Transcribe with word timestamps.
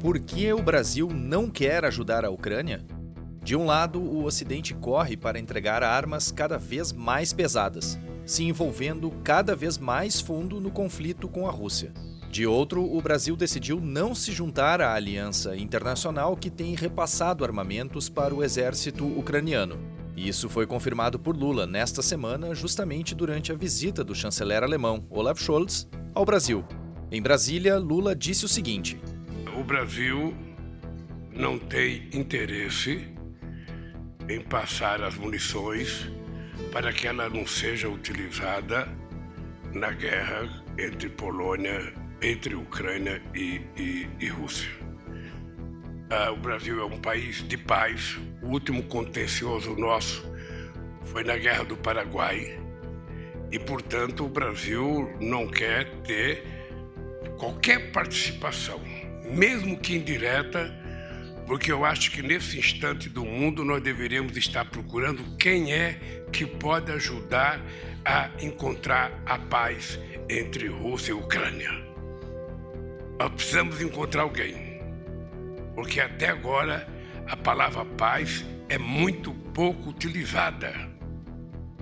Por 0.00 0.18
que 0.18 0.50
o 0.50 0.62
Brasil 0.62 1.10
não 1.12 1.50
quer 1.50 1.84
ajudar 1.84 2.24
a 2.24 2.30
Ucrânia? 2.30 2.82
De 3.42 3.54
um 3.54 3.66
lado, 3.66 4.00
o 4.00 4.24
Ocidente 4.24 4.72
corre 4.72 5.14
para 5.14 5.38
entregar 5.38 5.82
armas 5.82 6.32
cada 6.32 6.56
vez 6.56 6.90
mais 6.90 7.34
pesadas, 7.34 7.98
se 8.24 8.42
envolvendo 8.42 9.10
cada 9.22 9.54
vez 9.54 9.76
mais 9.76 10.18
fundo 10.18 10.58
no 10.58 10.70
conflito 10.70 11.28
com 11.28 11.46
a 11.46 11.50
Rússia. 11.50 11.92
De 12.30 12.46
outro, 12.46 12.82
o 12.82 13.02
Brasil 13.02 13.36
decidiu 13.36 13.78
não 13.78 14.14
se 14.14 14.32
juntar 14.32 14.80
à 14.80 14.94
aliança 14.94 15.54
internacional 15.54 16.34
que 16.34 16.48
tem 16.48 16.74
repassado 16.74 17.44
armamentos 17.44 18.08
para 18.08 18.34
o 18.34 18.42
exército 18.42 19.04
ucraniano. 19.04 19.78
Isso 20.16 20.48
foi 20.48 20.66
confirmado 20.66 21.18
por 21.18 21.36
Lula 21.36 21.66
nesta 21.66 22.00
semana, 22.00 22.54
justamente 22.54 23.14
durante 23.14 23.52
a 23.52 23.54
visita 23.54 24.02
do 24.02 24.14
chanceler 24.14 24.62
alemão 24.62 25.04
Olaf 25.10 25.38
Scholz 25.42 25.86
ao 26.14 26.24
Brasil. 26.24 26.64
Em 27.12 27.20
Brasília, 27.20 27.76
Lula 27.76 28.16
disse 28.16 28.46
o 28.46 28.48
seguinte: 28.48 28.98
O 29.60 29.62
Brasil 29.62 30.34
não 31.30 31.58
tem 31.58 32.08
interesse 32.14 33.06
em 34.26 34.40
passar 34.40 35.02
as 35.02 35.16
munições 35.16 36.10
para 36.72 36.94
que 36.94 37.06
ela 37.06 37.28
não 37.28 37.46
seja 37.46 37.86
utilizada 37.86 38.88
na 39.74 39.90
guerra 39.90 40.48
entre 40.78 41.10
Polônia, 41.10 41.92
entre 42.22 42.54
Ucrânia 42.54 43.22
e, 43.34 43.60
e, 43.76 44.08
e 44.18 44.28
Rússia. 44.28 44.70
Ah, 46.08 46.32
o 46.32 46.38
Brasil 46.38 46.80
é 46.80 46.84
um 46.86 46.98
país 46.98 47.46
de 47.46 47.58
paz. 47.58 48.18
O 48.42 48.46
último 48.46 48.82
contencioso 48.84 49.76
nosso 49.76 50.24
foi 51.04 51.22
na 51.22 51.36
Guerra 51.36 51.64
do 51.64 51.76
Paraguai. 51.76 52.58
E, 53.52 53.58
portanto, 53.58 54.24
o 54.24 54.28
Brasil 54.28 55.14
não 55.20 55.46
quer 55.46 55.84
ter 56.00 56.44
qualquer 57.36 57.92
participação, 57.92 58.80
mesmo 59.32 59.78
que 59.78 59.96
indireta, 59.96 60.72
porque 61.46 61.72
eu 61.72 61.84
acho 61.84 62.10
que 62.10 62.22
nesse 62.22 62.58
instante 62.58 63.08
do 63.08 63.24
mundo 63.24 63.64
nós 63.64 63.82
deveríamos 63.82 64.36
estar 64.36 64.64
procurando 64.64 65.36
quem 65.36 65.72
é 65.72 66.24
que 66.32 66.46
pode 66.46 66.92
ajudar 66.92 67.60
a 68.04 68.30
encontrar 68.40 69.12
a 69.26 69.38
paz 69.38 69.98
entre 70.28 70.68
Rússia 70.68 71.10
e 71.10 71.14
Ucrânia. 71.14 71.70
Nós 73.18 73.30
precisamos 73.32 73.80
encontrar 73.82 74.22
alguém, 74.22 74.80
porque 75.74 76.00
até 76.00 76.28
agora 76.28 76.88
a 77.26 77.36
palavra 77.36 77.84
paz 77.84 78.44
é 78.68 78.78
muito 78.78 79.32
pouco 79.32 79.90
utilizada. 79.90 80.72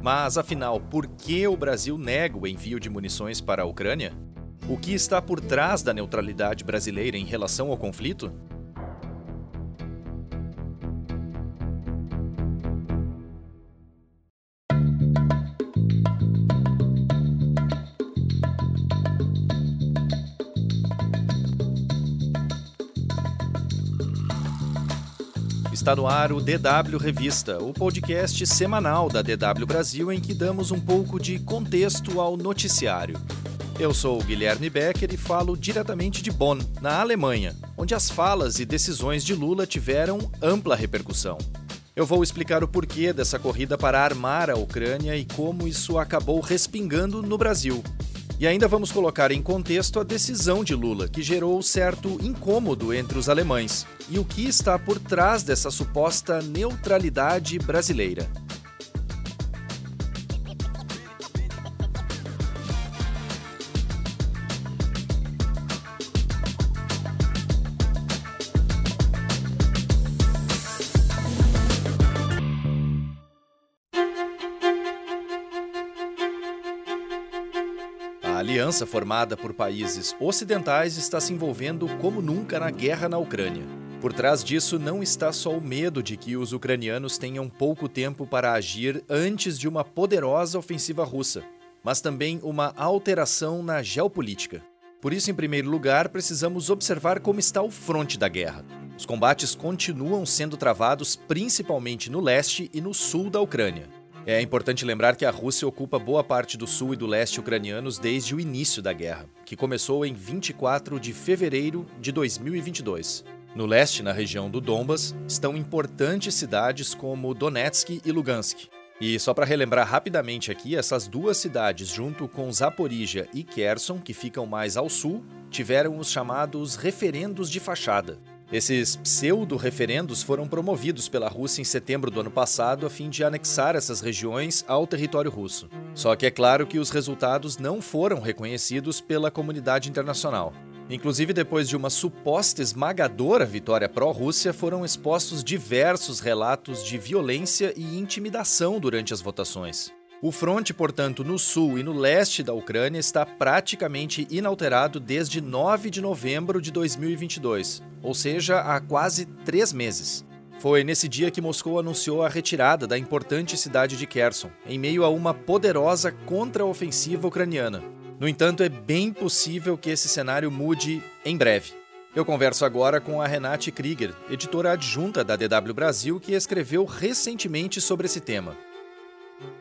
Mas 0.03 0.39
afinal, 0.39 0.81
por 0.81 1.07
que 1.07 1.47
o 1.47 1.57
Brasil 1.57 1.99
nega 1.99 2.39
o 2.39 2.47
envio 2.47 2.79
de 2.81 2.89
munições 2.89 3.41
para 3.41 3.63
a 3.63 3.67
Ucrânia? 3.67 4.13
O 4.69 4.77
que 4.77 4.93
está 4.93 5.23
por 5.23 5.41
trás 5.41 5.83
da 5.83 5.95
neutralidade 5.95 6.63
brasileira 6.63 7.17
em 7.17 7.25
relação 7.25 7.71
ao 7.71 7.77
conflito? 7.79 8.31
Está 25.73 25.97
no 25.97 26.07
ar 26.07 26.31
o 26.31 26.43
DW 26.43 26.99
Revista, 27.01 27.57
o 27.63 27.73
podcast 27.73 28.47
semanal 28.47 29.09
da 29.09 29.23
DW 29.23 29.65
Brasil 29.65 30.13
em 30.13 30.21
que 30.21 30.35
damos 30.35 30.71
um 30.71 30.79
pouco 30.79 31.19
de 31.19 31.39
contexto 31.39 32.21
ao 32.21 32.37
noticiário. 32.37 33.19
Eu 33.79 33.95
sou 33.95 34.19
o 34.19 34.25
Guilherme 34.25 34.69
Becker 34.69 35.15
e 35.15 35.17
falo 35.17 35.57
diretamente 35.57 36.21
de 36.21 36.33
Bonn, 36.33 36.59
na 36.81 37.01
Alemanha, 37.01 37.55
onde 37.77 37.95
as 37.95 38.11
falas 38.11 38.59
e 38.59 38.65
decisões 38.65 39.23
de 39.23 39.33
Lula 39.37 39.69
tiveram 39.69 40.19
ampla 40.43 40.75
repercussão. 40.75 41.39
Eu 41.95 42.05
vou 42.05 42.25
explicar 42.25 42.65
o 42.65 42.69
porquê 42.69 43.13
dessa 43.13 43.39
corrida 43.39 43.79
para 43.79 44.03
armar 44.03 44.51
a 44.51 44.57
Ucrânia 44.57 45.17
e 45.17 45.25
como 45.25 45.69
isso 45.69 45.97
acabou 45.97 46.41
respingando 46.41 47.23
no 47.23 47.39
Brasil, 47.39 47.85
e 48.41 48.49
ainda 48.49 48.67
vamos 48.67 48.91
colocar 48.91 49.31
em 49.31 49.41
contexto 49.41 50.01
a 50.01 50.05
decisão 50.05 50.65
de 50.65 50.75
Lula, 50.75 51.09
que 51.09 51.23
gerou 51.23 51.63
certo 51.63 52.19
incômodo 52.21 52.93
entre 52.93 53.17
os 53.17 53.29
alemães, 53.29 53.87
e 54.11 54.19
o 54.19 54.25
que 54.25 54.47
está 54.49 54.77
por 54.77 54.99
trás 54.99 55.45
dessa 55.45 55.71
suposta 55.71 56.43
neutralidade 56.43 57.61
brasileira. 57.61 58.29
Aliança 78.79 78.87
formada 78.87 79.37
por 79.37 79.53
países 79.53 80.15
ocidentais 80.21 80.97
está 80.97 81.21
se 81.21 81.33
envolvendo 81.33 81.89
como 81.97 82.23
nunca 82.23 82.61
na 82.61 82.71
guerra 82.71 83.09
na 83.09 83.19
Ucrânia. 83.19 83.65
Por 84.01 84.13
trás 84.13 84.45
disso 84.45 84.79
não 84.79 85.03
está 85.03 85.33
só 85.33 85.51
o 85.51 85.61
medo 85.61 86.01
de 86.01 86.17
que 86.17 86.37
os 86.37 86.53
ucranianos 86.53 87.19
tenham 87.19 87.49
pouco 87.49 87.89
tempo 87.89 88.25
para 88.25 88.53
agir 88.53 89.03
antes 89.09 89.59
de 89.59 89.67
uma 89.67 89.83
poderosa 89.83 90.57
ofensiva 90.59 91.03
russa, 91.03 91.43
mas 91.83 92.01
também 92.01 92.39
uma 92.43 92.73
alteração 92.77 93.63
na 93.63 93.83
geopolítica. 93.83 94.63
Por 95.01 95.13
isso, 95.13 95.31
em 95.31 95.35
primeiro 95.35 95.69
lugar, 95.69 96.09
precisamos 96.09 96.71
observar 96.71 97.19
como 97.19 97.41
está 97.41 97.61
o 97.61 97.71
fronte 97.71 98.17
da 98.17 98.29
guerra. 98.29 98.65
Os 98.97 99.05
combates 99.05 99.57
continuam 99.57 100.25
sendo 100.25 100.57
travados 100.57 101.17
principalmente 101.17 102.11
no 102.11 102.21
leste 102.21 102.71
e 102.73 102.81
no 102.81 102.95
sul 102.95 103.29
da 103.29 103.41
Ucrânia. 103.41 103.98
É 104.31 104.43
importante 104.43 104.85
lembrar 104.85 105.17
que 105.17 105.25
a 105.25 105.31
Rússia 105.31 105.67
ocupa 105.67 105.99
boa 105.99 106.23
parte 106.23 106.59
do 106.59 106.67
sul 106.67 106.93
e 106.93 106.97
do 106.99 107.07
leste 107.07 107.41
ucranianos 107.41 107.99
desde 107.99 108.35
o 108.35 108.39
início 108.39 108.83
da 108.83 108.93
guerra, 108.93 109.25
que 109.43 109.57
começou 109.57 110.05
em 110.05 110.13
24 110.13 111.01
de 111.01 111.15
fevereiro 111.15 111.87
de 111.99 112.13
2022. 112.13 113.25
No 113.55 113.65
leste, 113.65 114.03
na 114.03 114.13
região 114.13 114.51
do 114.51 114.61
Donbas, 114.61 115.17
estão 115.27 115.57
importantes 115.57 116.35
cidades 116.35 116.93
como 116.95 117.33
Donetsk 117.33 118.03
e 118.05 118.13
Lugansk. 118.13 118.69
E 119.01 119.19
só 119.19 119.33
para 119.33 119.47
relembrar 119.47 119.89
rapidamente 119.89 120.51
aqui, 120.51 120.77
essas 120.77 121.09
duas 121.09 121.39
cidades, 121.39 121.89
junto 121.89 122.29
com 122.29 122.53
Zaporizhia 122.53 123.27
e 123.33 123.43
Kherson, 123.43 123.99
que 123.99 124.13
ficam 124.13 124.45
mais 124.45 124.77
ao 124.77 124.91
sul, 124.91 125.25
tiveram 125.49 125.97
os 125.97 126.11
chamados 126.11 126.77
referendos 126.77 127.49
de 127.49 127.61
fachada, 127.61 128.19
esses 128.51 128.97
pseudo-referendos 128.97 130.23
foram 130.23 130.49
promovidos 130.49 131.09
pela 131.09 131.29
Rússia 131.29 131.61
em 131.61 131.65
setembro 131.65 132.11
do 132.11 132.21
ano 132.21 132.31
passado 132.31 132.87
a 132.87 132.91
fim 132.91 133.11
de 133.11 133.23
anexar 133.23 133.77
essas 133.77 134.01
regiões 134.01 134.65
ao 134.67 134.87
território 134.87 135.31
russo. 135.31 135.69
Só 135.95 136.17
que 136.17 136.27
é 136.27 136.31
claro 136.31 136.67
que 136.67 136.79
os 136.79 136.91
resultados 136.91 137.59
não 137.59 137.83
foram 137.83 138.21
reconhecidos 138.21 139.01
pela 139.01 139.31
comunidade 139.31 139.91
internacional. 139.91 140.55
Inclusive, 140.91 141.35
depois 141.35 141.69
de 141.69 141.77
uma 141.77 141.91
suposta 141.91 142.63
esmagadora 142.63 143.45
vitória 143.45 143.89
pró-Rússia, 143.89 144.55
foram 144.55 144.85
expostos 144.85 145.45
diversos 145.45 146.19
relatos 146.19 146.83
de 146.83 146.97
violência 146.97 147.75
e 147.77 147.99
intimidação 147.99 148.81
durante 148.81 149.13
as 149.13 149.21
votações. 149.21 149.93
O 150.21 150.33
fronte, 150.33 150.75
portanto, 150.75 151.23
no 151.23 151.39
sul 151.39 151.79
e 151.79 151.83
no 151.85 151.93
leste 151.93 152.43
da 152.43 152.53
Ucrânia 152.53 152.99
está 152.99 153.25
praticamente 153.25 154.27
inalterado 154.29 154.99
desde 154.99 155.41
9 155.41 155.91
de 155.91 156.01
novembro 156.01 156.61
de 156.61 156.73
2022, 156.73 157.85
ou 158.03 158.13
seja, 158.13 158.59
há 158.59 158.81
quase 158.81 159.27
três 159.45 159.73
meses. 159.73 160.27
Foi 160.59 160.83
nesse 160.83 161.09
dia 161.09 161.31
que 161.31 161.41
Moscou 161.41 161.79
anunciou 161.79 162.25
a 162.25 162.29
retirada 162.29 162.85
da 162.85 162.99
importante 162.99 163.57
cidade 163.57 163.97
de 163.97 164.09
Kherson, 164.09 164.51
em 164.67 164.77
meio 164.77 165.05
a 165.05 165.09
uma 165.09 165.33
poderosa 165.33 166.11
contraofensiva 166.11 167.29
ucraniana. 167.29 167.81
No 168.19 168.27
entanto, 168.27 168.65
é 168.65 168.69
bem 168.69 169.13
possível 169.13 169.79
que 169.79 169.91
esse 169.91 170.09
cenário 170.09 170.51
mude 170.51 171.01
em 171.25 171.37
breve. 171.37 171.75
Eu 172.13 172.25
converso 172.25 172.65
agora 172.65 173.01
com 173.01 173.23
a 173.23 173.27
Renate 173.29 173.71
Krieger, 173.71 174.13
editora 174.29 174.73
adjunta 174.73 175.23
da 175.23 175.37
DW 175.37 175.73
Brasil, 175.73 176.19
que 176.19 176.33
escreveu 176.33 176.85
recentemente 176.85 177.81
sobre 177.81 178.07
esse 178.07 178.21
tema. 178.21 178.57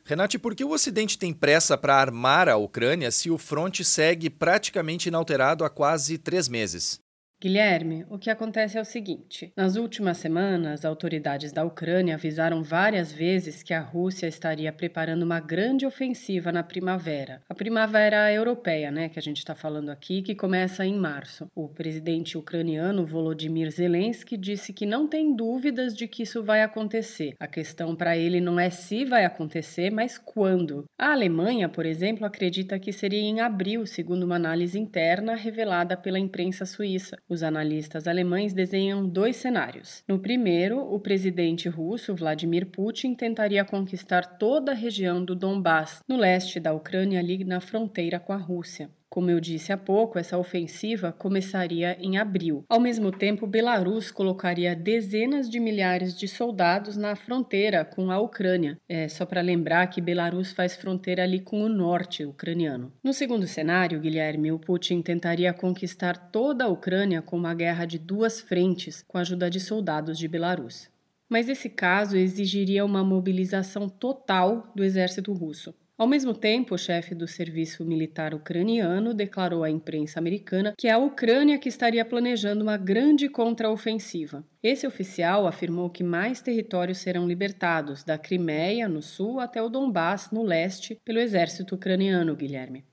Renate, 0.05 0.39
por 0.39 0.55
que 0.55 0.63
o 0.63 0.71
Ocidente 0.71 1.17
tem 1.17 1.33
pressa 1.33 1.77
para 1.77 1.95
armar 1.95 2.47
a 2.47 2.55
Ucrânia 2.55 3.11
se 3.11 3.29
o 3.29 3.37
fronte 3.37 3.83
segue 3.83 4.29
praticamente 4.29 5.09
inalterado 5.09 5.65
há 5.65 5.69
quase 5.69 6.17
três 6.17 6.47
meses? 6.47 7.06
Guilherme, 7.39 8.03
o 8.09 8.17
que 8.17 8.31
acontece 8.31 8.79
é 8.79 8.81
o 8.81 8.85
seguinte: 8.85 9.53
nas 9.55 9.75
últimas 9.75 10.17
semanas, 10.17 10.83
autoridades 10.83 11.51
da 11.51 11.63
Ucrânia 11.63 12.15
avisaram 12.15 12.63
várias 12.63 13.11
vezes 13.11 13.61
que 13.61 13.75
a 13.75 13.79
Rússia 13.79 14.25
estaria 14.25 14.73
preparando 14.73 15.21
uma 15.21 15.39
grande 15.39 15.85
ofensiva 15.85 16.51
na 16.51 16.63
primavera. 16.63 17.43
A 17.47 17.53
primavera 17.53 18.33
europeia, 18.33 18.89
né, 18.89 19.07
que 19.07 19.19
a 19.19 19.21
gente 19.21 19.37
está 19.37 19.53
falando 19.53 19.89
aqui, 19.89 20.23
que 20.23 20.33
começa 20.33 20.83
em 20.83 20.95
março. 20.95 21.47
O 21.53 21.69
presidente 21.69 22.39
ucraniano 22.39 23.05
Volodymyr 23.05 23.69
Zelensky 23.69 24.35
disse 24.35 24.73
que 24.73 24.87
não 24.87 25.07
tem 25.07 25.35
dúvidas 25.35 25.95
de 25.95 26.07
que 26.07 26.23
isso 26.23 26.43
vai 26.43 26.63
acontecer. 26.63 27.35
A 27.39 27.45
questão 27.45 27.95
para 27.95 28.17
ele 28.17 28.41
não 28.41 28.59
é 28.59 28.71
se 28.71 29.05
vai 29.05 29.25
acontecer, 29.25 29.91
mas 29.91 30.17
quando. 30.17 30.85
A 30.97 31.11
Alemanha, 31.11 31.69
por 31.69 31.85
exemplo, 31.85 32.25
acredita 32.25 32.79
que 32.79 32.91
seria 32.91 33.21
em 33.21 33.41
abril, 33.41 33.85
segundo 33.85 34.23
uma 34.23 34.37
análise 34.37 34.79
interna 34.79 35.35
revelada 35.35 35.95
pela 35.95 36.17
imprensa 36.17 36.65
suíça. 36.65 37.15
Os 37.29 37.43
analistas 37.43 38.07
alemães 38.07 38.53
desenham 38.53 39.05
dois 39.05 39.35
cenários. 39.35 40.01
No 40.07 40.17
primeiro, 40.17 40.79
o 40.79 40.97
presidente 40.97 41.67
russo 41.67 42.15
Vladimir 42.15 42.67
Putin 42.67 43.13
tentaria 43.13 43.65
conquistar 43.65 44.37
toda 44.37 44.71
a 44.71 44.75
região 44.75 45.23
do 45.23 45.35
Donbass, 45.35 46.01
no 46.07 46.15
leste 46.15 46.57
da 46.57 46.73
Ucrânia, 46.73 47.19
ali 47.19 47.43
na 47.43 47.59
fronteira 47.59 48.17
com 48.17 48.31
a 48.31 48.37
Rússia. 48.37 48.89
Como 49.09 49.31
eu 49.31 49.39
disse 49.39 49.71
há 49.71 49.77
pouco, 49.77 50.19
essa 50.19 50.37
ofensiva 50.37 51.11
começaria 51.11 51.97
em 51.99 52.17
abril. 52.17 52.65
Ao 52.69 52.79
mesmo 52.79 53.11
tempo, 53.11 53.47
Belarus 53.47 54.11
colocaria 54.11 54.75
dezenas 54.75 55.49
de 55.49 55.59
milhares 55.59 56.17
de 56.17 56.27
soldados 56.27 56.97
na 56.97 57.15
fronteira 57.15 57.85
com 57.85 58.11
a 58.11 58.19
Ucrânia. 58.19 58.77
É 58.87 59.07
só 59.07 59.25
para 59.25 59.41
lembrar 59.41 59.87
que 59.87 60.01
Belarus 60.01 60.51
faz 60.51 60.75
fronteira 60.75 61.23
ali 61.23 61.39
com 61.39 61.61
o 61.61 61.69
norte 61.69 62.25
ucraniano. 62.25 62.91
No 63.01 63.13
segundo 63.13 63.47
cenário, 63.47 63.99
Guilherme, 63.99 64.51
o 64.51 64.59
Putin 64.59 65.01
tentaria 65.01 65.53
conquistar 65.53 66.29
toda 66.29 66.65
a 66.65 66.69
Ucrânia 66.69 67.21
com 67.21 67.37
uma 67.37 67.55
guerra 67.55 67.85
de 67.85 67.97
duas 67.97 68.41
frentes, 68.41 69.03
com 69.07 69.17
a 69.17 69.21
ajuda 69.21 69.49
de 69.49 69.59
soldados 69.59 70.17
de 70.17 70.27
Belarus. 70.27 70.89
Mas 71.29 71.49
esse 71.49 71.69
caso 71.69 72.17
exigiria 72.17 72.85
uma 72.85 73.03
mobilização 73.03 73.89
total 73.89 74.71
do 74.75 74.83
exército 74.83 75.33
russo. 75.33 75.73
Ao 75.97 76.05
mesmo 76.05 76.31
tempo, 76.31 76.75
o 76.75 76.77
chefe 76.77 77.15
do 77.15 77.27
serviço 77.27 77.83
militar 77.83 78.35
ucraniano 78.35 79.15
declarou 79.15 79.63
à 79.63 79.69
imprensa 79.71 80.19
americana 80.19 80.75
que 80.77 80.87
é 80.87 80.91
a 80.91 80.99
Ucrânia 80.99 81.57
que 81.57 81.67
estaria 81.67 82.05
planejando 82.05 82.61
uma 82.61 82.77
grande 82.77 83.27
contraofensiva. 83.27 84.45
Esse 84.61 84.85
oficial 84.85 85.47
afirmou 85.47 85.89
que 85.89 86.03
mais 86.03 86.39
territórios 86.39 86.99
serão 86.99 87.27
libertados, 87.27 88.03
da 88.03 88.15
Crimeia, 88.15 88.87
no 88.87 89.01
sul, 89.01 89.39
até 89.39 89.59
o 89.59 89.69
Donbass, 89.69 90.29
no 90.31 90.43
leste, 90.43 90.99
pelo 91.03 91.17
exército 91.17 91.73
ucraniano, 91.73 92.35
Guilherme. 92.35 92.85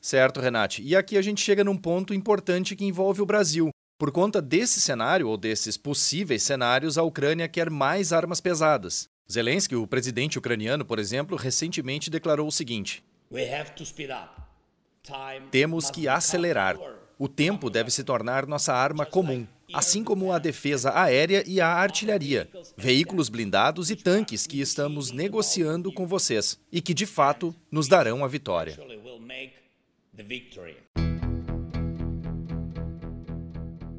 Certo, 0.00 0.40
Renate. 0.40 0.82
E 0.82 0.96
aqui 0.96 1.16
a 1.16 1.22
gente 1.22 1.40
chega 1.40 1.62
num 1.62 1.76
ponto 1.76 2.12
importante 2.12 2.74
que 2.74 2.84
envolve 2.84 3.22
o 3.22 3.26
Brasil. 3.26 3.70
Por 3.96 4.10
conta 4.10 4.42
desse 4.42 4.80
cenário, 4.80 5.28
ou 5.28 5.36
desses 5.36 5.76
possíveis 5.76 6.42
cenários, 6.42 6.98
a 6.98 7.04
Ucrânia 7.04 7.46
quer 7.46 7.70
mais 7.70 8.12
armas 8.12 8.40
pesadas. 8.40 9.08
Zelensky, 9.30 9.76
o 9.76 9.86
presidente 9.86 10.38
ucraniano, 10.38 10.84
por 10.84 10.98
exemplo, 10.98 11.36
recentemente 11.36 12.10
declarou 12.10 12.48
o 12.48 12.52
seguinte: 12.52 13.04
Temos 15.50 15.90
que 15.90 16.08
acelerar. 16.08 16.76
O 17.16 17.28
tempo 17.28 17.70
deve 17.70 17.90
se 17.90 18.02
tornar 18.02 18.46
nossa 18.46 18.72
arma 18.72 19.06
comum, 19.06 19.46
assim 19.72 20.02
como 20.02 20.32
a 20.32 20.38
defesa 20.38 20.98
aérea 20.98 21.44
e 21.46 21.60
a 21.60 21.68
artilharia, 21.68 22.48
veículos 22.76 23.28
blindados 23.28 23.90
e 23.90 23.96
tanques 23.96 24.46
que 24.46 24.60
estamos 24.60 25.12
negociando 25.12 25.92
com 25.92 26.06
vocês 26.06 26.58
e 26.72 26.80
que 26.80 26.94
de 26.94 27.06
fato 27.06 27.54
nos 27.70 27.86
darão 27.86 28.24
a 28.24 28.28
vitória. 28.28 28.76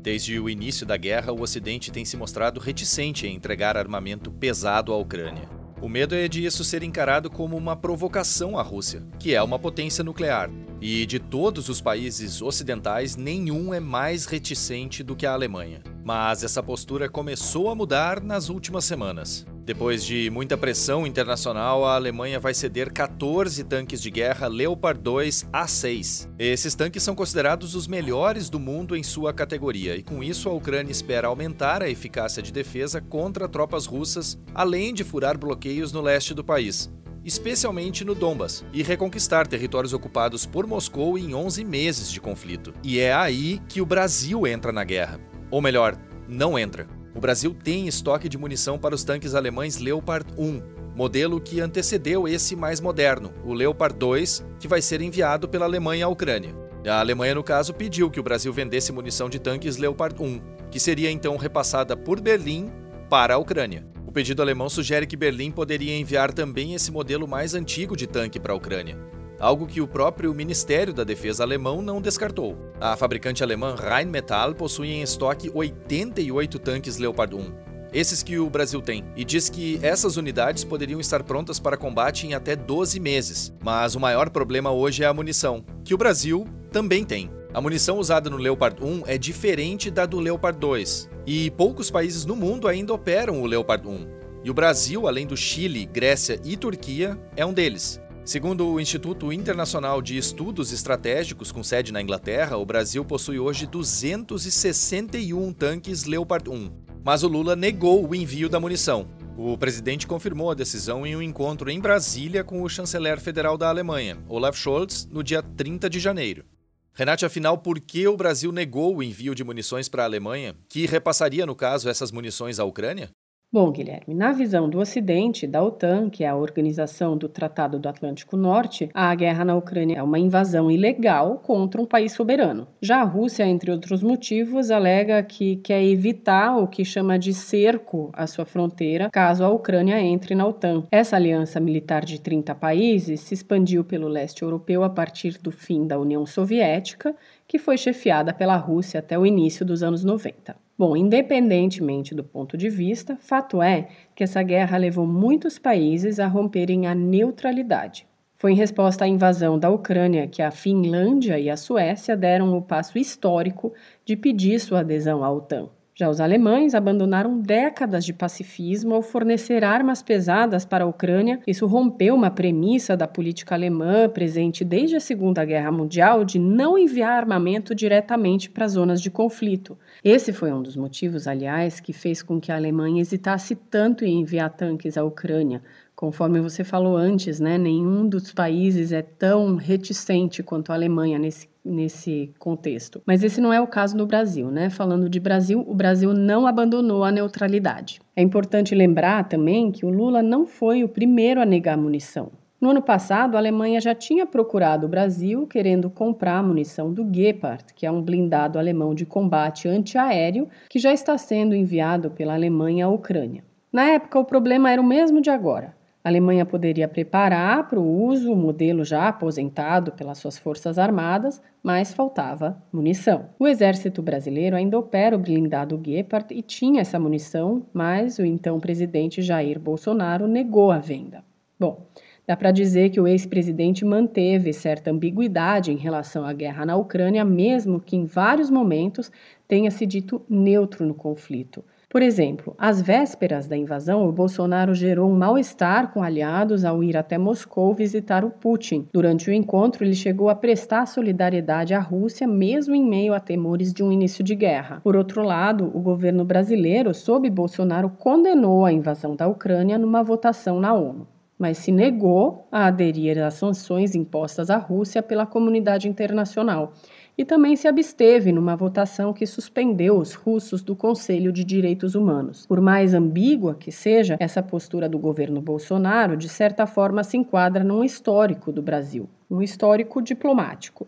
Desde 0.02 0.40
o 0.40 0.50
início 0.50 0.86
da 0.86 0.98
guerra, 0.98 1.32
o 1.32 1.42
Ocidente 1.42 1.92
tem 1.92 2.04
se 2.04 2.18
mostrado 2.18 2.60
reticente 2.60 3.28
em 3.28 3.36
entregar 3.36 3.78
armamento 3.78 4.32
pesado 4.32 4.92
à 4.92 4.98
Ucrânia. 4.98 5.48
O 5.80 5.88
medo 5.88 6.16
é 6.16 6.28
de 6.28 6.44
isso 6.44 6.64
ser 6.64 6.82
encarado 6.82 7.30
como 7.30 7.56
uma 7.56 7.76
provocação 7.76 8.58
à 8.58 8.64
Rússia, 8.64 9.04
que 9.20 9.36
é 9.36 9.42
uma 9.42 9.60
potência 9.60 10.04
nuclear. 10.04 10.50
E 10.80 11.06
de 11.06 11.20
todos 11.20 11.70
os 11.70 11.80
países 11.80 12.42
ocidentais, 12.42 13.16
nenhum 13.16 13.74
é 13.74 13.80
mais 13.80 14.26
reticente 14.26 15.04
do 15.04 15.16
que 15.16 15.26
a 15.26 15.34
Alemanha. 15.34 15.84
Mas 16.04 16.44
essa 16.44 16.64
postura 16.64 17.08
começou 17.08 17.70
a 17.70 17.76
mudar 17.76 18.22
nas 18.22 18.50
últimas 18.50 18.86
semanas. 18.86 19.46
Depois 19.64 20.04
de 20.04 20.30
muita 20.32 20.58
pressão 20.58 21.06
internacional, 21.06 21.86
a 21.86 21.96
Alemanha 21.96 22.40
vai 22.40 22.54
ceder 22.54 22.92
14 22.92 23.64
tanques 23.64 24.02
de 24.02 24.10
guerra 24.10 24.48
Leopard 24.48 25.00
2 25.00 25.48
A6. 25.54 26.30
Esses 26.40 26.74
tanques 26.74 27.04
são 27.04 27.14
considerados 27.14 27.76
os 27.76 27.88
melhores 27.88 28.50
do 28.50 28.60
mundo 28.60 28.96
em 28.96 29.04
sua 29.04 29.32
categoria, 29.32 29.96
e 29.96 30.02
com 30.02 30.24
isso 30.24 30.50
a 30.50 30.54
Ucrânia 30.54 30.92
espera 30.92 31.28
aumentar 31.28 31.84
a 31.84 31.90
eficácia 31.90 32.42
de 32.42 32.52
defesa 32.52 33.00
contra 33.00 33.48
tropas 33.48 33.86
russas, 33.86 34.38
além 34.54 34.94
de 34.94 35.04
furar 35.04 35.38
bloqueios 35.38 35.92
no 35.92 36.02
leste 36.02 36.34
do 36.34 36.44
país 36.44 36.92
especialmente 37.24 38.04
no 38.04 38.16
Donbas, 38.16 38.66
e 38.74 38.82
reconquistar 38.82 39.48
territórios 39.48 39.94
ocupados 39.94 40.46
por 40.46 40.66
Moscou 40.66 41.18
em 41.18 41.36
11 41.36 41.64
meses 41.64 42.12
de 42.12 42.20
conflito. 42.20 42.74
E 42.84 43.00
é 43.00 43.14
aí 43.14 43.62
que 43.70 43.82
o 43.82 43.86
Brasil 43.86 44.48
entra 44.48 44.72
na 44.72 44.84
guerra. 44.84 45.20
Ou 45.50 45.62
melhor, 45.62 45.98
não 46.28 46.58
entra. 46.58 46.88
O 47.14 47.20
Brasil 47.20 47.54
tem 47.54 47.88
estoque 47.88 48.30
de 48.30 48.38
munição 48.38 48.80
para 48.80 48.96
os 48.96 49.04
tanques 49.04 49.36
alemães 49.36 49.78
Leopard 49.78 50.26
1, 50.38 50.62
modelo 50.96 51.42
que 51.42 51.60
antecedeu 51.60 52.28
esse 52.28 52.56
mais 52.56 52.80
moderno, 52.80 53.34
o 53.46 53.54
Leopard 53.54 53.98
2, 53.98 54.46
que 54.60 54.68
vai 54.68 54.82
ser 54.82 55.02
enviado 55.02 55.48
pela 55.50 55.66
Alemanha 55.66 56.06
à 56.06 56.10
Ucrânia. 56.10 56.56
A 56.88 57.00
Alemanha, 57.00 57.36
no 57.36 57.44
caso, 57.44 57.74
pediu 57.74 58.10
que 58.10 58.20
o 58.20 58.24
Brasil 58.24 58.52
vendesse 58.52 58.92
munição 58.92 59.30
de 59.30 59.40
tanques 59.40 59.78
Leopard 59.78 60.16
1, 60.22 60.42
que 60.72 60.80
seria 60.80 61.12
então 61.12 61.36
repassada 61.36 61.98
por 61.98 62.20
Berlim 62.22 62.72
para 63.10 63.36
a 63.36 63.38
Ucrânia. 63.38 63.86
O 64.08 64.12
pedido 64.12 64.42
alemão 64.42 64.70
sugere 64.70 65.06
que 65.06 65.18
Berlim 65.18 65.52
poderia 65.52 65.96
enviar 65.96 66.34
também 66.34 66.74
esse 66.74 66.92
modelo 66.92 67.28
mais 67.28 67.54
antigo 67.54 67.96
de 67.96 68.08
tanque 68.08 68.40
para 68.40 68.54
a 68.54 68.56
Ucrânia 68.56 68.98
algo 69.42 69.66
que 69.66 69.82
o 69.82 69.88
próprio 69.88 70.34
Ministério 70.36 70.94
da 70.94 71.04
Defesa 71.04 71.44
alemão 71.44 71.82
não 71.82 72.00
descartou. 72.00 72.56
A 72.80 72.96
fabricante 72.96 73.44
alemã 73.44 73.76
Rheinmetall 73.76 74.54
possui 74.54 74.90
em 74.90 75.02
estoque 75.02 75.52
88 75.52 76.60
tanques 76.60 76.98
Leopard 76.98 77.36
1. 77.36 77.72
Esses 77.92 78.24
que 78.24 78.38
o 78.38 78.50
Brasil 78.50 78.82
tem, 78.82 79.04
e 79.18 79.26
diz 79.26 79.50
que 79.50 79.78
essas 79.82 80.16
unidades 80.16 80.64
poderiam 80.64 81.02
estar 81.02 81.24
prontas 81.24 81.60
para 81.60 81.76
combate 81.76 82.26
em 82.26 82.34
até 82.34 82.56
12 82.56 83.00
meses. 83.02 83.52
Mas 83.62 83.96
o 83.96 84.00
maior 84.00 84.30
problema 84.30 84.72
hoje 84.72 85.04
é 85.04 85.08
a 85.08 85.14
munição, 85.14 85.66
que 85.84 85.94
o 85.94 85.98
Brasil 85.98 86.48
também 86.72 87.04
tem. 87.04 87.30
A 87.54 87.60
munição 87.60 87.98
usada 87.98 88.30
no 88.30 88.38
Leopard 88.38 88.82
1 88.82 89.04
é 89.08 89.18
diferente 89.18 89.92
da 89.92 90.06
do 90.06 90.20
Leopard 90.20 90.58
2, 90.58 91.10
e 91.26 91.52
poucos 91.52 91.92
países 91.92 92.26
no 92.26 92.36
mundo 92.36 92.68
ainda 92.68 92.94
operam 92.94 93.42
o 93.42 93.46
Leopard 93.46 93.86
1. 93.86 94.22
E 94.44 94.50
o 94.50 94.54
Brasil, 94.54 95.08
além 95.08 95.28
do 95.28 95.36
Chile, 95.36 95.86
Grécia 95.86 96.40
e 96.46 96.56
Turquia, 96.56 97.20
é 97.36 97.46
um 97.46 97.54
deles. 97.54 98.01
Segundo 98.24 98.68
o 98.68 98.80
Instituto 98.80 99.34
Internacional 99.34 100.00
de 100.00 100.16
Estudos 100.16 100.72
Estratégicos, 100.72 101.52
com 101.52 101.64
sede 101.64 101.92
na 101.92 102.02
Inglaterra, 102.02 102.56
o 102.56 102.66
Brasil 102.66 103.04
possui 103.04 103.40
hoje 103.40 103.66
261 103.66 105.52
tanques 105.52 106.06
Leopard 106.06 106.48
1. 106.48 106.72
Mas 107.04 107.24
o 107.24 107.28
Lula 107.28 107.56
negou 107.56 108.08
o 108.08 108.14
envio 108.14 108.48
da 108.48 108.60
munição. 108.60 109.10
O 109.36 109.58
presidente 109.58 110.06
confirmou 110.06 110.52
a 110.52 110.54
decisão 110.54 111.06
em 111.06 111.16
um 111.16 111.22
encontro 111.22 111.70
em 111.72 111.80
Brasília 111.80 112.44
com 112.44 112.62
o 112.62 112.70
chanceler 112.70 113.20
federal 113.20 113.58
da 113.58 113.70
Alemanha, 113.70 114.20
Olaf 114.30 114.56
Scholz, 114.56 115.08
no 115.12 115.24
dia 115.24 115.42
30 115.42 115.90
de 115.90 116.00
janeiro. 116.00 116.46
Renate, 116.94 117.26
afinal, 117.26 117.58
por 117.58 117.80
que 117.80 118.08
o 118.08 118.16
Brasil 118.16 118.52
negou 118.52 118.98
o 118.98 119.02
envio 119.02 119.34
de 119.34 119.44
munições 119.44 119.90
para 119.90 120.04
a 120.04 120.06
Alemanha, 120.06 120.56
que 120.70 120.86
repassaria, 120.86 121.46
no 121.46 121.56
caso, 121.56 121.90
essas 121.90 122.12
munições 122.12 122.60
à 122.60 122.66
Ucrânia? 122.66 123.10
Bom, 123.54 123.70
Guilherme, 123.70 124.16
na 124.16 124.32
visão 124.32 124.70
do 124.70 124.80
Ocidente, 124.80 125.46
da 125.46 125.62
OTAN, 125.62 126.10
que 126.10 126.24
é 126.24 126.30
a 126.30 126.38
organização 126.38 127.18
do 127.18 127.28
Tratado 127.28 127.78
do 127.78 127.90
Atlântico 127.90 128.38
Norte, 128.38 128.90
a 128.94 129.14
guerra 129.14 129.44
na 129.44 129.58
Ucrânia 129.58 129.98
é 129.98 130.02
uma 130.02 130.18
invasão 130.18 130.72
ilegal 130.72 131.38
contra 131.40 131.82
um 131.82 131.86
país 131.86 132.14
soberano. 132.14 132.66
Já 132.82 133.02
a 133.02 133.04
Rússia, 133.04 133.46
entre 133.46 133.70
outros 133.70 134.02
motivos, 134.02 134.72
alega 134.72 135.22
que 135.22 135.58
quer 135.58 135.84
evitar 135.84 136.56
o 136.60 136.66
que 136.66 136.86
chama 136.86 137.20
de 137.20 137.34
cerco 137.34 138.10
à 138.14 138.26
sua 138.26 138.46
fronteira 138.46 139.10
caso 139.10 139.44
a 139.44 139.50
Ucrânia 139.50 140.00
entre 140.00 140.34
na 140.34 140.48
OTAN. 140.48 140.86
Essa 140.90 141.18
aliança 141.18 141.60
militar 141.60 142.06
de 142.06 142.22
30 142.22 142.56
países 142.56 143.20
se 143.20 143.34
expandiu 143.34 143.84
pelo 143.84 144.08
leste 144.08 144.44
europeu 144.44 144.82
a 144.82 144.90
partir 144.90 145.38
do 145.40 145.52
fim 145.52 145.86
da 145.86 146.00
União 146.00 146.26
Soviética, 146.26 147.14
que 147.46 147.60
foi 147.60 147.78
chefiada 147.78 148.34
pela 148.34 148.56
Rússia 148.56 149.02
até 149.02 149.20
o 149.20 149.26
início 149.26 149.66
dos 149.66 149.84
anos 149.84 150.06
90. 150.06 150.56
Bom, 150.82 150.98
independentemente 150.98 152.16
do 152.16 152.24
ponto 152.24 152.58
de 152.58 152.68
vista, 152.68 153.16
fato 153.16 153.62
é 153.62 153.90
que 154.16 154.24
essa 154.24 154.42
guerra 154.42 154.78
levou 154.78 155.06
muitos 155.06 155.60
países 155.60 156.20
a 156.20 156.26
romperem 156.26 156.88
a 156.88 156.96
neutralidade. 156.96 158.08
Foi 158.36 158.54
em 158.54 158.56
resposta 158.56 159.06
à 159.06 159.08
invasão 159.08 159.60
da 159.60 159.70
Ucrânia 159.70 160.28
que 160.28 160.42
a 160.42 160.50
Finlândia 160.50 161.38
e 161.38 161.52
a 161.52 161.56
Suécia 161.56 162.18
deram 162.18 162.58
o 162.58 162.64
passo 162.64 162.98
histórico 162.98 163.72
de 164.04 164.16
pedir 164.16 164.60
sua 164.60 164.80
adesão 164.80 165.24
à 165.24 165.32
OTAN. 165.32 165.70
Já 166.02 166.10
os 166.10 166.20
alemães 166.20 166.74
abandonaram 166.74 167.40
décadas 167.40 168.04
de 168.04 168.12
pacifismo 168.12 168.96
ao 168.96 169.04
fornecer 169.04 169.64
armas 169.64 170.02
pesadas 170.02 170.66
para 170.66 170.84
a 170.84 170.88
Ucrânia. 170.88 171.40
Isso 171.46 171.68
rompeu 171.68 172.16
uma 172.16 172.32
premissa 172.32 172.98
da 172.98 173.08
política 173.08 173.54
alemã 173.54 174.10
presente 174.10 174.66
desde 174.66 174.96
a 174.96 175.00
Segunda 175.00 175.46
Guerra 175.46 175.72
Mundial 175.72 176.26
de 176.26 176.40
não 176.40 176.76
enviar 176.76 177.20
armamento 177.20 177.76
diretamente 177.76 178.50
para 178.50 178.68
zonas 178.68 179.00
de 179.00 179.12
conflito. 179.12 179.78
Esse 180.04 180.34
foi 180.34 180.52
um 180.52 180.64
dos 180.64 180.76
motivos, 180.76 181.28
aliás, 181.28 181.80
que 181.80 181.94
fez 181.94 182.24
com 182.24 182.42
que 182.42 182.52
a 182.52 182.56
Alemanha 182.56 183.00
hesitasse 183.00 183.56
tanto 183.56 184.04
em 184.04 184.22
enviar 184.22 184.50
tanques 184.50 184.98
à 184.98 185.04
Ucrânia. 185.04 185.62
Conforme 186.02 186.42
você 186.42 186.64
falou 186.64 186.98
antes, 186.98 187.40
né, 187.40 187.60
nenhum 187.60 188.10
dos 188.10 188.34
países 188.34 188.92
é 188.92 189.04
tão 189.04 189.56
reticente 189.56 190.42
quanto 190.42 190.72
a 190.72 190.74
Alemanha 190.74 191.20
nesse 191.20 191.48
nesse 191.64 192.34
contexto. 192.40 193.04
Mas 193.06 193.24
esse 193.24 193.40
não 193.40 193.54
é 193.54 193.62
o 193.62 193.68
caso 193.68 193.96
no 193.96 194.08
Brasil, 194.08 194.50
né? 194.50 194.72
Falando 194.72 195.08
de 195.08 195.20
Brasil, 195.20 195.64
o 195.68 195.76
Brasil 195.76 196.12
não 196.12 196.48
abandonou 196.48 197.04
a 197.04 197.12
neutralidade. 197.12 198.02
É 198.16 198.22
importante 198.24 198.74
lembrar 198.74 199.30
também 199.30 199.72
que 199.72 199.86
o 199.86 199.92
Lula 199.92 200.24
não 200.24 200.48
foi 200.48 200.84
o 200.84 200.90
primeiro 200.90 201.40
a 201.40 201.46
negar 201.46 201.78
munição. 201.78 202.32
No 202.60 202.72
ano 202.72 202.82
passado, 202.82 203.36
a 203.36 203.40
Alemanha 203.40 203.80
já 203.80 203.94
tinha 203.94 204.26
procurado 204.26 204.88
o 204.88 204.90
Brasil 204.90 205.46
querendo 205.46 205.88
comprar 205.88 206.40
a 206.40 206.44
munição 206.44 206.92
do 206.92 207.08
Gepard, 207.14 207.66
que 207.76 207.86
é 207.86 207.92
um 207.92 208.02
blindado 208.02 208.58
alemão 208.58 208.96
de 208.96 209.06
combate 209.06 209.68
antiaéreo 209.68 210.50
que 210.68 210.80
já 210.80 210.92
está 210.92 211.16
sendo 211.16 211.54
enviado 211.54 212.10
pela 212.10 212.34
Alemanha 212.34 212.88
à 212.88 212.90
Ucrânia. 212.90 213.44
Na 213.72 213.84
época, 213.84 214.18
o 214.18 214.26
problema 214.26 214.72
era 214.72 214.82
o 214.82 214.86
mesmo 214.86 215.22
de 215.22 215.30
agora. 215.30 215.80
A 216.04 216.10
Alemanha 216.10 216.46
poderia 216.46 216.88
preparar 216.88 217.68
para 217.68 217.80
o 217.80 218.04
uso 218.06 218.32
o 218.32 218.36
modelo 218.36 218.84
já 218.84 219.08
aposentado 219.08 219.92
pelas 219.92 220.18
suas 220.18 220.38
forças 220.38 220.80
armadas, 220.80 221.42
mas 221.62 221.94
faltava 221.94 222.62
munição. 222.74 223.30
O 223.38 223.48
exército 223.48 224.02
brasileiro 224.02 224.56
ainda 224.56 224.80
opera 224.80 225.16
o 225.16 225.20
blindado 225.20 225.80
Gepard 225.84 226.34
e 226.34 226.42
tinha 226.42 226.82
essa 226.82 227.00
munição, 227.00 227.66
mas 227.72 228.18
o 228.18 228.26
então 228.26 228.60
presidente 228.60 229.22
Jair 229.22 229.60
Bolsonaro 229.60 230.28
negou 230.28 230.72
a 230.72 230.80
venda. 230.80 231.24
Bom, 231.60 231.86
Dá 232.28 232.38
para 232.38 232.52
dizer 232.52 232.92
que 232.92 233.02
o 233.02 233.08
ex-presidente 233.08 233.84
manteve 233.84 234.54
certa 234.54 234.92
ambiguidade 234.92 235.72
em 235.72 235.76
relação 235.76 236.24
à 236.24 236.32
guerra 236.32 236.66
na 236.66 236.78
Ucrânia, 236.78 237.26
mesmo 237.26 237.80
que 237.80 237.98
em 237.98 238.06
vários 238.06 238.50
momentos 238.50 239.12
tenha 239.48 239.72
se 239.72 239.86
dito 239.86 240.22
neutro 240.30 240.86
no 240.86 240.94
conflito. 240.94 241.62
Por 241.92 242.02
exemplo, 242.02 242.56
às 242.58 242.82
vésperas 242.82 243.48
da 243.48 243.58
invasão, 243.58 244.08
o 244.08 244.14
Bolsonaro 244.14 244.74
gerou 244.74 245.12
um 245.12 245.18
mal-estar 245.18 245.92
com 245.92 246.02
aliados 246.02 246.64
ao 246.64 246.82
ir 246.82 246.96
até 246.96 247.18
Moscou 247.18 247.74
visitar 247.74 248.24
o 248.24 248.30
Putin. 248.30 248.88
Durante 248.94 249.30
o 249.30 249.34
encontro, 249.34 249.84
ele 249.84 249.94
chegou 249.94 250.30
a 250.30 250.36
prestar 250.36 250.86
solidariedade 250.86 251.74
à 251.74 251.82
Rússia, 251.82 252.26
mesmo 252.26 252.74
em 252.74 252.82
meio 252.82 253.14
a 253.14 253.20
temores 253.20 253.74
de 253.74 253.84
um 253.84 253.92
início 253.92 254.24
de 254.24 254.34
guerra. 254.36 254.80
Por 254.82 254.96
outro 254.96 255.22
lado, 255.22 255.70
o 255.76 255.82
governo 255.82 256.24
brasileiro, 256.24 256.94
sob 256.94 257.30
Bolsonaro, 257.30 257.90
condenou 257.90 258.64
a 258.64 258.72
invasão 258.72 259.14
da 259.14 259.28
Ucrânia 259.28 259.78
numa 259.78 260.02
votação 260.02 260.62
na 260.62 260.74
ONU 260.74 261.06
mas 261.42 261.58
se 261.58 261.72
negou 261.72 262.48
a 262.52 262.68
aderir 262.68 263.18
às 263.18 263.34
sanções 263.34 263.96
impostas 263.96 264.52
à 264.52 264.58
Rússia 264.58 265.02
pela 265.02 265.26
comunidade 265.26 265.90
internacional 265.90 266.72
e 267.18 267.26
também 267.26 267.56
se 267.56 267.68
absteve 267.68 268.32
numa 268.32 268.56
votação 268.56 269.14
que 269.14 269.26
suspendeu 269.26 269.98
os 269.98 270.14
russos 270.14 270.62
do 270.62 270.76
Conselho 270.76 271.32
de 271.32 271.44
Direitos 271.44 271.96
Humanos. 271.96 272.46
Por 272.48 272.62
mais 272.62 272.94
ambígua 272.94 273.56
que 273.56 273.72
seja, 273.72 274.18
essa 274.20 274.42
postura 274.42 274.88
do 274.88 274.98
governo 274.98 275.42
Bolsonaro, 275.42 276.18
de 276.18 276.30
certa 276.30 276.66
forma, 276.66 277.04
se 277.04 277.18
enquadra 277.18 277.64
num 277.64 277.84
histórico 277.84 278.52
do 278.52 278.62
Brasil, 278.62 279.10
um 279.30 279.42
histórico 279.42 280.02
diplomático. 280.02 280.88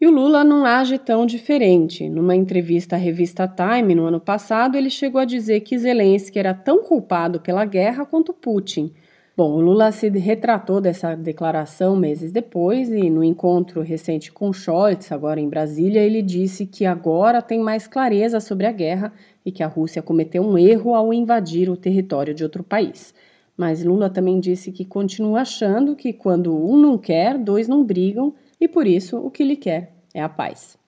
E 0.00 0.06
o 0.06 0.10
Lula 0.10 0.42
não 0.42 0.64
age 0.64 0.98
tão 0.98 1.24
diferente. 1.24 2.08
Numa 2.08 2.34
entrevista 2.34 2.96
à 2.96 2.98
revista 2.98 3.46
Time 3.46 3.94
no 3.94 4.04
ano 4.04 4.20
passado, 4.20 4.76
ele 4.76 4.90
chegou 4.90 5.20
a 5.20 5.24
dizer 5.24 5.60
que 5.60 5.78
Zelensky 5.78 6.40
era 6.40 6.52
tão 6.52 6.82
culpado 6.82 7.40
pela 7.40 7.64
guerra 7.64 8.04
quanto 8.04 8.32
Putin 8.32 8.92
Bom, 9.42 9.54
o 9.54 9.60
Lula 9.60 9.90
se 9.90 10.08
retratou 10.08 10.80
dessa 10.80 11.16
declaração 11.16 11.96
meses 11.96 12.30
depois 12.30 12.88
e 12.88 13.10
no 13.10 13.24
encontro 13.24 13.80
recente 13.80 14.30
com 14.30 14.52
Scholz, 14.52 15.10
agora 15.10 15.40
em 15.40 15.48
Brasília, 15.48 16.00
ele 16.00 16.22
disse 16.22 16.64
que 16.64 16.86
agora 16.86 17.42
tem 17.42 17.58
mais 17.58 17.88
clareza 17.88 18.38
sobre 18.38 18.66
a 18.66 18.70
guerra 18.70 19.12
e 19.44 19.50
que 19.50 19.64
a 19.64 19.66
Rússia 19.66 20.00
cometeu 20.00 20.44
um 20.44 20.56
erro 20.56 20.94
ao 20.94 21.12
invadir 21.12 21.68
o 21.68 21.76
território 21.76 22.32
de 22.32 22.44
outro 22.44 22.62
país. 22.62 23.12
Mas 23.56 23.82
Lula 23.82 24.08
também 24.08 24.38
disse 24.38 24.70
que 24.70 24.84
continua 24.84 25.40
achando 25.40 25.96
que 25.96 26.12
quando 26.12 26.56
um 26.56 26.76
não 26.76 26.96
quer, 26.96 27.36
dois 27.36 27.66
não 27.66 27.82
brigam 27.82 28.32
e 28.60 28.68
por 28.68 28.86
isso 28.86 29.18
o 29.18 29.28
que 29.28 29.42
ele 29.42 29.56
quer 29.56 29.92
é 30.14 30.22
a 30.22 30.28
paz. 30.28 30.78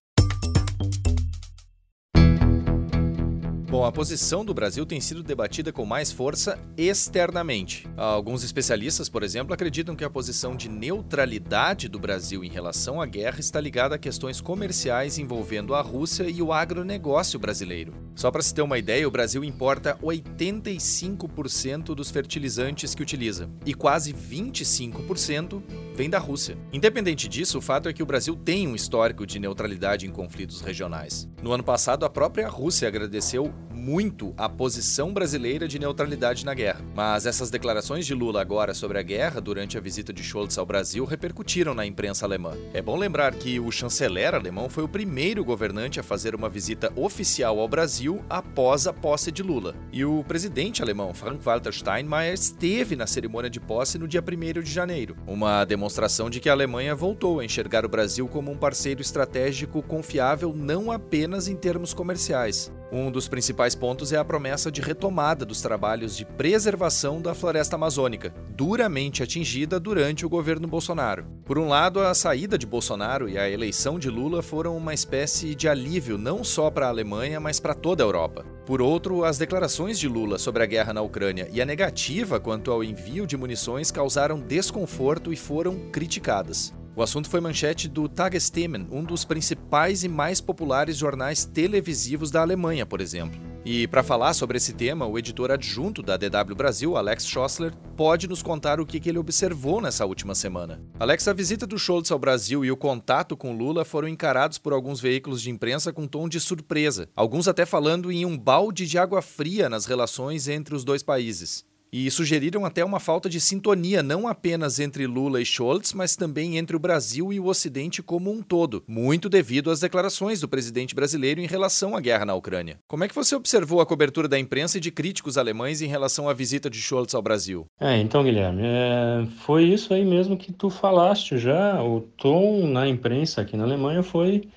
Bom, 3.75 3.85
a 3.85 3.91
posição 3.91 4.45
do 4.45 4.55
Brasil 4.55 4.87
tem 4.87 5.01
sido 5.01 5.21
debatida 5.21 5.73
com 5.73 5.85
mais 5.85 6.13
força 6.13 6.57
externamente. 6.77 7.89
Alguns 7.97 8.45
especialistas, 8.45 9.09
por 9.09 9.25
exemplo, 9.25 9.53
acreditam 9.53 9.97
que 9.97 10.05
a 10.05 10.09
posição 10.09 10.55
de 10.55 10.69
neutralidade 10.69 11.89
do 11.89 11.99
Brasil 11.99 12.45
em 12.45 12.49
relação 12.49 13.01
à 13.01 13.07
guerra 13.07 13.41
está 13.41 13.61
ligada 13.61 13.97
a 13.97 13.99
questões 13.99 14.41
comerciais 14.41 15.19
envolvendo 15.19 15.75
a 15.75 15.81
Rússia 15.81 16.31
e 16.31 16.41
o 16.41 16.53
agronegócio 16.53 17.37
brasileiro. 17.37 17.93
Só 18.15 18.31
para 18.31 18.43
se 18.43 18.55
ter 18.55 18.63
uma 18.63 18.79
ideia, 18.79 19.09
o 19.09 19.11
Brasil 19.11 19.43
importa 19.43 19.99
85% 20.01 21.97
dos 21.97 22.13
fertilizantes 22.13 22.95
que 22.95 23.03
utiliza 23.03 23.51
e 23.67 23.75
quase 23.75 24.13
25% 24.15 25.61
vem 25.97 26.09
da 26.09 26.21
Rússia. 26.21 26.57
Independente 26.73 27.27
disso, 27.29 27.59
o 27.59 27.61
fato 27.61 27.89
é 27.89 27.93
que 27.93 28.05
o 28.05 28.07
Brasil 28.07 28.37
tem 28.37 28.69
um 28.69 28.77
histórico 28.77 29.27
de 29.27 29.41
neutralidade 29.41 30.07
em 30.07 30.13
conflitos 30.13 30.61
regionais. 30.61 31.29
No 31.43 31.53
ano 31.53 31.65
passado, 31.65 32.07
a 32.07 32.11
própria 32.11 32.49
Rússia 32.49 32.87
agradeceu 32.87 33.53
muito 33.85 34.33
a 34.39 34.49
posição 34.49 35.13
brasileira 35.13 35.69
de 35.69 35.79
neutralidade 35.79 36.43
na 36.47 36.55
guerra. 36.55 36.81
Mas 36.95 37.27
essas 37.27 37.51
declarações 37.51 38.07
de 38.07 38.15
Lula 38.15 38.41
agora 38.41 38.73
sobre 38.73 38.99
a 38.99 39.03
guerra 39.03 39.43
durante 39.43 39.77
a 39.77 39.81
visita 39.81 40.11
de 40.11 40.23
Scholz 40.23 40.57
ao 40.57 40.65
Brasil 40.65 41.05
repercutiram 41.05 41.75
na 41.75 41.85
imprensa 41.85 42.25
alemã. 42.25 42.53
É 42.73 42.81
bom 42.81 42.97
lembrar 42.97 43.35
que 43.35 43.61
o 43.61 43.71
chanceler 43.71 44.35
alemão 44.35 44.71
foi 44.71 44.85
o 44.85 44.89
primeiro 44.89 45.45
governante 45.45 46.01
a 46.01 46.03
fazer 46.03 46.35
uma 46.35 46.49
visita 46.49 46.91
oficial 46.97 47.61
ao 47.61 47.69
Brasil 47.69 48.25
após 48.31 48.87
a 48.87 48.93
posse 48.93 49.31
de 49.31 49.43
Lula. 49.43 49.75
E 49.93 50.03
o 50.03 50.25
presidente 50.25 50.81
alemão 50.81 51.13
Frank-Walter 51.13 51.73
Steinmeier 51.73 52.33
esteve 52.33 52.97
na 52.97 53.07
cerimônia 53.07 53.51
de 53.51 53.61
posse 53.61 53.99
no 53.99 54.09
dia 54.09 54.23
1 54.23 54.63
de 54.63 54.71
janeiro, 54.71 55.15
uma 55.27 55.63
demonstração 55.67 56.31
de 56.31 56.41
que 56.41 56.49
a 56.49 56.53
Alemanha 56.53 56.95
voltou 56.95 57.39
a 57.39 57.45
enxergar 57.45 57.85
o 57.85 57.89
Brasil 57.89 58.27
como 58.29 58.51
um 58.51 58.57
parceiro 58.57 59.03
estratégico 59.03 59.83
confiável 59.83 60.55
não 60.57 60.91
apenas 60.91 61.49
em 61.49 61.57
termos 61.57 61.93
comerciais. 61.93 62.73
Um 62.97 63.11
dos 63.11 63.27
principais 63.27 63.75
pontos 63.75 64.13
é 64.13 64.17
a 64.17 64.25
promessa 64.25 64.71
de 64.71 64.81
retomada 64.81 65.45
dos 65.45 65.61
trabalhos 65.61 66.17
de 66.17 66.25
preservação 66.25 67.21
da 67.21 67.35
floresta 67.35 67.75
amazônica, 67.75 68.33
duramente 68.51 69.21
atingida 69.21 69.81
durante 69.81 70.25
o 70.25 70.29
governo 70.29 70.69
Bolsonaro. 70.69 71.27
Por 71.45 71.59
um 71.59 71.67
lado, 71.67 71.99
a 71.99 72.15
saída 72.15 72.57
de 72.57 72.65
Bolsonaro 72.65 73.29
e 73.29 73.37
a 73.37 73.51
eleição 73.51 73.99
de 73.99 74.09
Lula 74.09 74.45
foram 74.45 74.77
uma 74.77 74.95
espécie 74.95 75.57
de 75.57 75.69
alívio 75.69 76.17
não 76.17 76.45
só 76.45 76.71
para 76.71 76.87
a 76.87 76.89
Alemanha, 76.89 77.41
mas 77.41 77.59
para 77.59 77.75
toda 77.75 78.05
a 78.05 78.07
Europa. 78.07 78.47
Por 78.65 78.81
outro, 78.81 79.25
as 79.25 79.39
declarações 79.39 79.99
de 79.99 80.07
Lula 80.07 80.39
sobre 80.39 80.63
a 80.63 80.67
guerra 80.67 80.93
na 80.93 81.03
Ucrânia 81.03 81.49
e 81.53 81.61
a 81.61 81.67
negativa 81.67 82.39
quanto 82.39 82.71
ao 82.71 82.85
envio 82.85 83.27
de 83.27 83.37
munições 83.37 83.91
causaram 83.91 84.39
desconforto 84.39 85.33
e 85.33 85.37
foram 85.37 85.91
criticadas. 85.91 86.73
O 86.97 87.03
assunto 87.03 87.29
foi 87.29 87.41
manchete 87.41 87.89
do 87.89 88.09
Tagesthemen, 88.09 88.87
um 88.89 89.03
dos 89.03 89.25
principais 89.25 90.05
e 90.05 90.09
mais 90.09 90.41
populares 90.41 90.97
jornais 90.97 91.45
televisivos 91.45 92.31
da 92.31 92.41
Alemanha, 92.41 92.87
por 92.87 93.01
exemplo. 93.01 93.41
E 93.65 93.89
para 93.89 94.05
falar 94.05 94.33
sobre 94.33 94.59
esse 94.59 94.73
tema, 94.73 95.05
o 95.05 95.19
editor 95.19 95.51
adjunto 95.51 96.03
da 96.03 96.17
DW 96.17 96.55
Brasil, 96.55 96.97
Alex 96.97 97.27
Schossler, 97.27 97.75
pode 97.97 98.29
nos 98.29 98.45
contar 98.45 98.79
o 98.79 98.87
que, 98.87 99.09
ele 99.09 99.19
observou 99.19 99.81
nessa 99.81 100.07
última 100.07 100.37
semana. 100.37 100.81
Alex, 101.01 101.27
a 101.27 101.33
visita 101.33 101.67
do 101.67 101.79
Scholz 101.79 102.13
ao 102.13 102.19
Brasil 102.19 102.65
e 102.65 102.71
o 102.71 102.77
contato 102.77 103.37
com 103.37 103.57
Lula 103.57 103.85
foram 103.85 104.07
encarados 104.07 104.59
por 104.59 104.73
alguns 104.73 105.01
veículos 105.01 105.43
de 105.43 105.51
imprensa 105.51 105.93
com 105.93 106.07
tom 106.07 106.29
de 106.29 106.39
surpresa, 106.39 107.09
alguns 107.17 107.49
até 107.49 107.67
falando 107.67 108.13
em 108.13 108.25
um 108.25 108.39
balde 108.39 108.87
de 108.87 108.99
água 108.99 109.21
fria 109.21 109.69
nas 109.69 109.87
relações 109.87 110.47
entre 110.47 110.77
os 110.77 110.85
dois 110.85 111.03
países 111.03 111.65
e 111.97 112.11
sugeriram 112.11 112.65
até 112.65 112.85
uma 112.85 112.99
falta 112.99 113.31
de 113.31 113.41
sintonia 113.41 114.03
não 114.03 114.27
apenas 114.27 114.81
entre 114.81 115.07
Lula 115.07 115.41
e 115.41 115.45
Scholz, 115.45 115.93
mas 115.93 116.17
também 116.17 116.59
entre 116.59 116.75
o 116.75 116.81
Brasil 116.81 117.33
e 117.33 117.39
o 117.39 117.47
Ocidente 117.47 118.03
como 118.03 118.33
um 118.33 118.43
todo, 118.43 118.83
muito 118.89 119.29
devido 119.29 119.71
às 119.71 119.79
declarações 119.79 120.41
do 120.41 120.49
presidente 120.49 120.93
brasileiro 120.93 121.41
em 121.41 121.47
relação 121.47 121.95
à 121.95 122.01
guerra 122.01 122.25
na 122.25 122.35
Ucrânia. 122.35 122.81
Como 122.89 123.05
é 123.05 123.09
que 123.09 123.15
você 123.15 123.37
observou 123.37 123.81
a 123.81 123.87
cobertura 123.87 124.27
da 124.27 124.37
imprensa 124.37 124.79
e 124.79 124.81
de 124.81 124.91
críticos 124.91 125.39
alemães 125.39 125.83
em 125.83 125.87
relação 125.87 126.29
à 126.29 126.33
visita 126.33 126.69
de 126.69 126.83
Scholz 126.83 127.15
ao 127.15 127.23
Brasil? 127.23 127.65
É, 127.79 127.97
então, 127.99 128.25
Guilherme, 128.25 128.63
é, 128.65 129.29
foi 129.47 129.63
isso 129.63 129.95
aí 129.95 130.05
mesmo 130.05 130.37
que 130.37 130.53
tu 130.53 130.71
falaste 130.71 131.39
já. 131.39 131.81
O 131.81 132.01
tom 132.01 132.67
na 132.67 132.89
imprensa 132.89 133.41
aqui 133.41 133.57
na 133.57 133.63
Alemanha 133.63 134.03
foi 134.03 134.49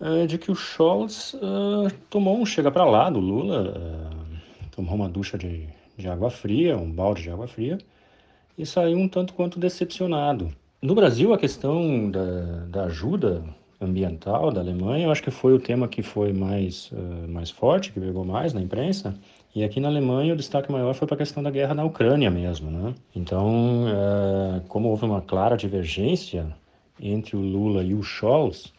é, 0.00 0.26
de 0.26 0.38
que 0.38 0.50
o 0.50 0.54
Scholz 0.54 1.34
uh, 1.34 1.92
tomou 2.08 2.40
um 2.40 2.46
chega 2.46 2.70
para 2.70 2.86
lá 2.86 3.10
do 3.10 3.20
Lula, 3.20 3.74
uh, 3.76 4.70
tomou 4.70 4.94
uma 4.94 5.06
ducha 5.08 5.36
de 5.36 5.68
de 5.96 6.08
água 6.08 6.30
fria, 6.30 6.76
um 6.76 6.90
balde 6.90 7.22
de 7.22 7.30
água 7.30 7.48
fria, 7.48 7.78
e 8.56 8.64
saiu 8.64 8.98
um 8.98 9.08
tanto 9.08 9.34
quanto 9.34 9.58
decepcionado. 9.58 10.48
No 10.80 10.94
Brasil, 10.94 11.32
a 11.32 11.38
questão 11.38 12.10
da, 12.10 12.66
da 12.68 12.84
ajuda 12.84 13.42
ambiental 13.80 14.50
da 14.50 14.60
Alemanha, 14.60 15.06
eu 15.06 15.10
acho 15.10 15.22
que 15.22 15.30
foi 15.30 15.52
o 15.52 15.58
tema 15.58 15.88
que 15.88 16.02
foi 16.02 16.32
mais, 16.32 16.90
uh, 16.92 17.28
mais 17.28 17.50
forte, 17.50 17.92
que 17.92 18.00
pegou 18.00 18.24
mais 18.24 18.52
na 18.52 18.60
imprensa. 18.60 19.14
E 19.54 19.64
aqui 19.64 19.80
na 19.80 19.88
Alemanha 19.88 20.34
o 20.34 20.36
destaque 20.36 20.70
maior 20.70 20.94
foi 20.94 21.06
para 21.06 21.14
a 21.14 21.18
questão 21.18 21.42
da 21.42 21.50
guerra 21.50 21.74
na 21.74 21.84
Ucrânia 21.84 22.30
mesmo, 22.30 22.70
né? 22.70 22.94
Então, 23.14 23.86
uh, 23.86 24.60
como 24.68 24.88
houve 24.88 25.04
uma 25.04 25.20
clara 25.20 25.56
divergência 25.56 26.46
entre 27.00 27.36
o 27.36 27.40
Lula 27.40 27.82
e 27.82 27.94
o 27.94 28.02
Scholz, 28.02 28.72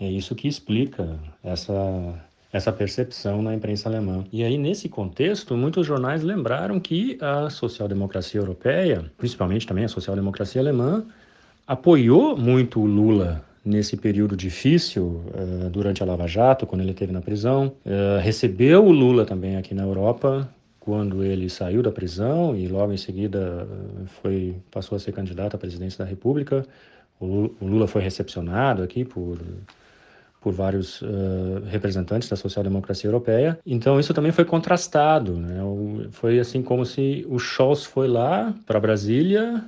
é 0.00 0.10
isso 0.10 0.34
que 0.34 0.48
explica 0.48 1.18
essa 1.42 1.72
essa 2.52 2.70
percepção 2.70 3.40
na 3.40 3.54
imprensa 3.54 3.88
alemã. 3.88 4.24
E 4.30 4.44
aí, 4.44 4.58
nesse 4.58 4.88
contexto, 4.88 5.56
muitos 5.56 5.86
jornais 5.86 6.22
lembraram 6.22 6.78
que 6.78 7.16
a 7.20 7.48
social-democracia 7.48 8.40
europeia, 8.40 9.10
principalmente 9.16 9.66
também 9.66 9.84
a 9.84 9.88
social-democracia 9.88 10.60
alemã, 10.60 11.04
apoiou 11.66 12.36
muito 12.36 12.80
o 12.80 12.84
Lula 12.84 13.42
nesse 13.64 13.96
período 13.96 14.36
difícil 14.36 15.24
uh, 15.34 15.70
durante 15.70 16.02
a 16.02 16.06
Lava 16.06 16.26
Jato, 16.26 16.66
quando 16.66 16.82
ele 16.82 16.90
esteve 16.90 17.12
na 17.12 17.22
prisão. 17.22 17.72
Uh, 17.86 18.20
recebeu 18.20 18.84
o 18.84 18.92
Lula 18.92 19.24
também 19.24 19.56
aqui 19.56 19.74
na 19.74 19.84
Europa 19.84 20.48
quando 20.78 21.22
ele 21.22 21.48
saiu 21.48 21.80
da 21.80 21.92
prisão 21.92 22.56
e 22.56 22.66
logo 22.66 22.92
em 22.92 22.96
seguida 22.96 23.68
foi 24.20 24.56
passou 24.68 24.96
a 24.96 24.98
ser 24.98 25.12
candidato 25.12 25.54
à 25.54 25.58
presidência 25.58 26.04
da 26.04 26.10
República. 26.10 26.66
O 27.20 27.52
Lula 27.60 27.86
foi 27.86 28.02
recepcionado 28.02 28.82
aqui 28.82 29.04
por 29.04 29.38
por 30.42 30.52
vários 30.52 31.00
uh, 31.02 31.62
representantes 31.66 32.28
da 32.28 32.36
social-democracia 32.36 33.08
europeia. 33.08 33.58
Então 33.64 34.00
isso 34.00 34.12
também 34.12 34.32
foi 34.32 34.44
contrastado, 34.44 35.36
né? 35.36 35.60
Foi 36.10 36.38
assim 36.40 36.62
como 36.62 36.84
se 36.84 37.24
o 37.28 37.38
Scholz 37.38 37.84
foi 37.84 38.08
lá 38.08 38.52
para 38.66 38.80
Brasília, 38.80 39.64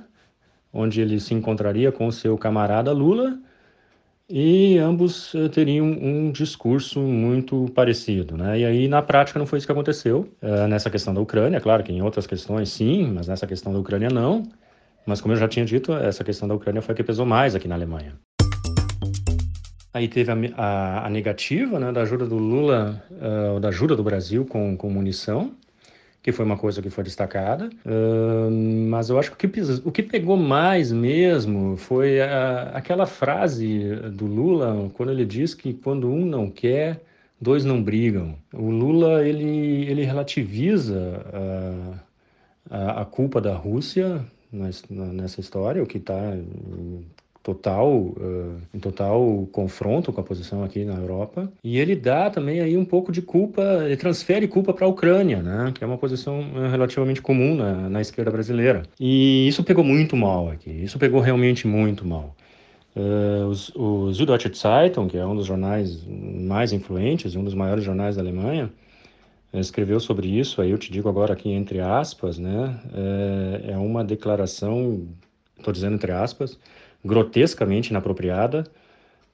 onde 0.73 1.01
ele 1.01 1.19
se 1.19 1.33
encontraria 1.33 1.91
com 1.91 2.11
seu 2.11 2.37
camarada 2.37 2.91
Lula, 2.91 3.39
e 4.29 4.77
ambos 4.79 5.33
uh, 5.33 5.47
teriam 5.49 5.85
um 5.85 6.31
discurso 6.31 6.99
muito 6.99 7.71
parecido, 7.73 8.35
né? 8.35 8.59
E 8.59 8.65
aí 8.65 8.87
na 8.87 9.01
prática 9.01 9.39
não 9.39 9.45
foi 9.45 9.59
isso 9.59 9.67
que 9.67 9.71
aconteceu 9.71 10.29
uh, 10.41 10.67
nessa 10.67 10.89
questão 10.89 11.13
da 11.13 11.21
Ucrânia, 11.21 11.61
claro 11.61 11.83
que 11.83 11.93
em 11.93 12.01
outras 12.01 12.27
questões 12.27 12.69
sim, 12.69 13.07
mas 13.13 13.27
nessa 13.27 13.47
questão 13.47 13.71
da 13.71 13.79
Ucrânia 13.79 14.09
não. 14.09 14.43
Mas 15.05 15.21
como 15.21 15.33
eu 15.33 15.37
já 15.37 15.47
tinha 15.47 15.63
dito, 15.65 15.93
essa 15.93 16.23
questão 16.23 16.47
da 16.47 16.55
Ucrânia 16.55 16.81
foi 16.81 16.93
a 16.93 16.95
que 16.95 17.03
pesou 17.03 17.25
mais 17.25 17.53
aqui 17.55 17.67
na 17.67 17.75
Alemanha. 17.75 18.13
Aí 19.95 20.09
teve 20.09 20.29
a, 20.29 20.35
a, 20.57 21.07
a 21.07 21.09
negativa 21.09 21.79
né, 21.79 21.89
da 21.89 22.01
ajuda 22.01 22.25
do 22.25 22.37
Lula, 22.37 23.01
uh, 23.11 23.61
da 23.61 23.69
ajuda 23.69 23.95
do 23.95 24.03
Brasil 24.03 24.45
com, 24.45 24.75
com 24.75 24.89
munição, 24.89 25.55
que 26.21 26.33
foi 26.33 26.43
uma 26.43 26.57
coisa 26.57 26.81
que 26.81 26.89
foi 26.89 27.05
destacada. 27.05 27.69
Uh, 27.85 28.51
mas 28.89 29.09
eu 29.09 29.17
acho 29.17 29.31
que 29.31 29.45
o 29.45 29.49
que, 29.49 29.61
o 29.85 29.91
que 29.93 30.03
pegou 30.03 30.35
mais 30.35 30.91
mesmo 30.91 31.77
foi 31.77 32.19
a, 32.19 32.71
aquela 32.73 33.05
frase 33.05 33.95
do 34.11 34.25
Lula, 34.25 34.91
quando 34.95 35.13
ele 35.13 35.23
diz 35.23 35.53
que 35.53 35.73
quando 35.73 36.11
um 36.11 36.25
não 36.25 36.51
quer, 36.51 37.01
dois 37.39 37.63
não 37.63 37.81
brigam. 37.81 38.35
O 38.53 38.69
Lula 38.69 39.25
ele, 39.25 39.89
ele 39.89 40.03
relativiza 40.03 41.25
a, 42.69 43.01
a, 43.01 43.05
culpa 43.05 43.39
da 43.39 43.55
Rússia 43.55 44.25
nessa 44.51 45.39
história, 45.39 45.81
o 45.81 45.87
que 45.87 45.99
está 45.99 46.33
total, 47.45 47.91
uh, 47.91 48.57
em 48.73 48.79
total 48.79 49.47
confronto 49.51 50.11
com 50.11 50.19
a 50.19 50.23
posição 50.23 50.63
aqui 50.63 50.83
na 50.83 50.95
Europa. 50.95 51.47
E 51.63 51.77
ele 51.77 51.95
dá 51.95 52.27
também 52.31 52.59
aí 52.59 52.75
um 52.75 52.83
pouco 52.83 53.11
de 53.11 53.21
culpa, 53.21 53.61
ele 53.85 53.95
transfere 53.95 54.47
culpa 54.47 54.73
para 54.73 54.87
a 54.87 54.89
Ucrânia, 54.89 55.43
né? 55.43 55.71
que 55.71 55.83
é 55.83 55.87
uma 55.87 55.97
posição 55.97 56.43
relativamente 56.71 57.21
comum 57.21 57.55
na, 57.55 57.87
na 57.87 58.01
esquerda 58.01 58.31
brasileira. 58.31 58.81
E 58.99 59.47
isso 59.47 59.63
pegou 59.63 59.83
muito 59.83 60.17
mal 60.17 60.49
aqui, 60.49 60.71
isso 60.71 60.97
pegou 60.97 61.21
realmente 61.21 61.67
muito 61.67 62.03
mal. 62.03 62.35
Uh, 62.95 63.45
os, 63.45 63.69
o 63.75 64.11
Süddeutsche 64.11 64.51
Zeitung, 64.51 65.07
que 65.07 65.17
é 65.17 65.25
um 65.25 65.35
dos 65.35 65.45
jornais 65.45 66.03
mais 66.07 66.73
influentes, 66.73 67.35
um 67.35 67.43
dos 67.43 67.53
maiores 67.53 67.83
jornais 67.83 68.15
da 68.15 68.23
Alemanha, 68.23 68.71
escreveu 69.53 69.99
sobre 69.99 70.27
isso, 70.27 70.61
aí 70.61 70.71
eu 70.71 70.79
te 70.79 70.91
digo 70.91 71.07
agora 71.07 71.33
aqui 71.33 71.49
entre 71.49 71.79
aspas, 71.79 72.37
né? 72.37 72.77
É 73.65 73.77
uma 73.77 74.03
declaração, 74.03 75.07
estou 75.57 75.71
dizendo 75.71 75.95
entre 75.95 76.11
aspas, 76.11 76.59
grotescamente 77.05 77.91
inapropriada 77.91 78.65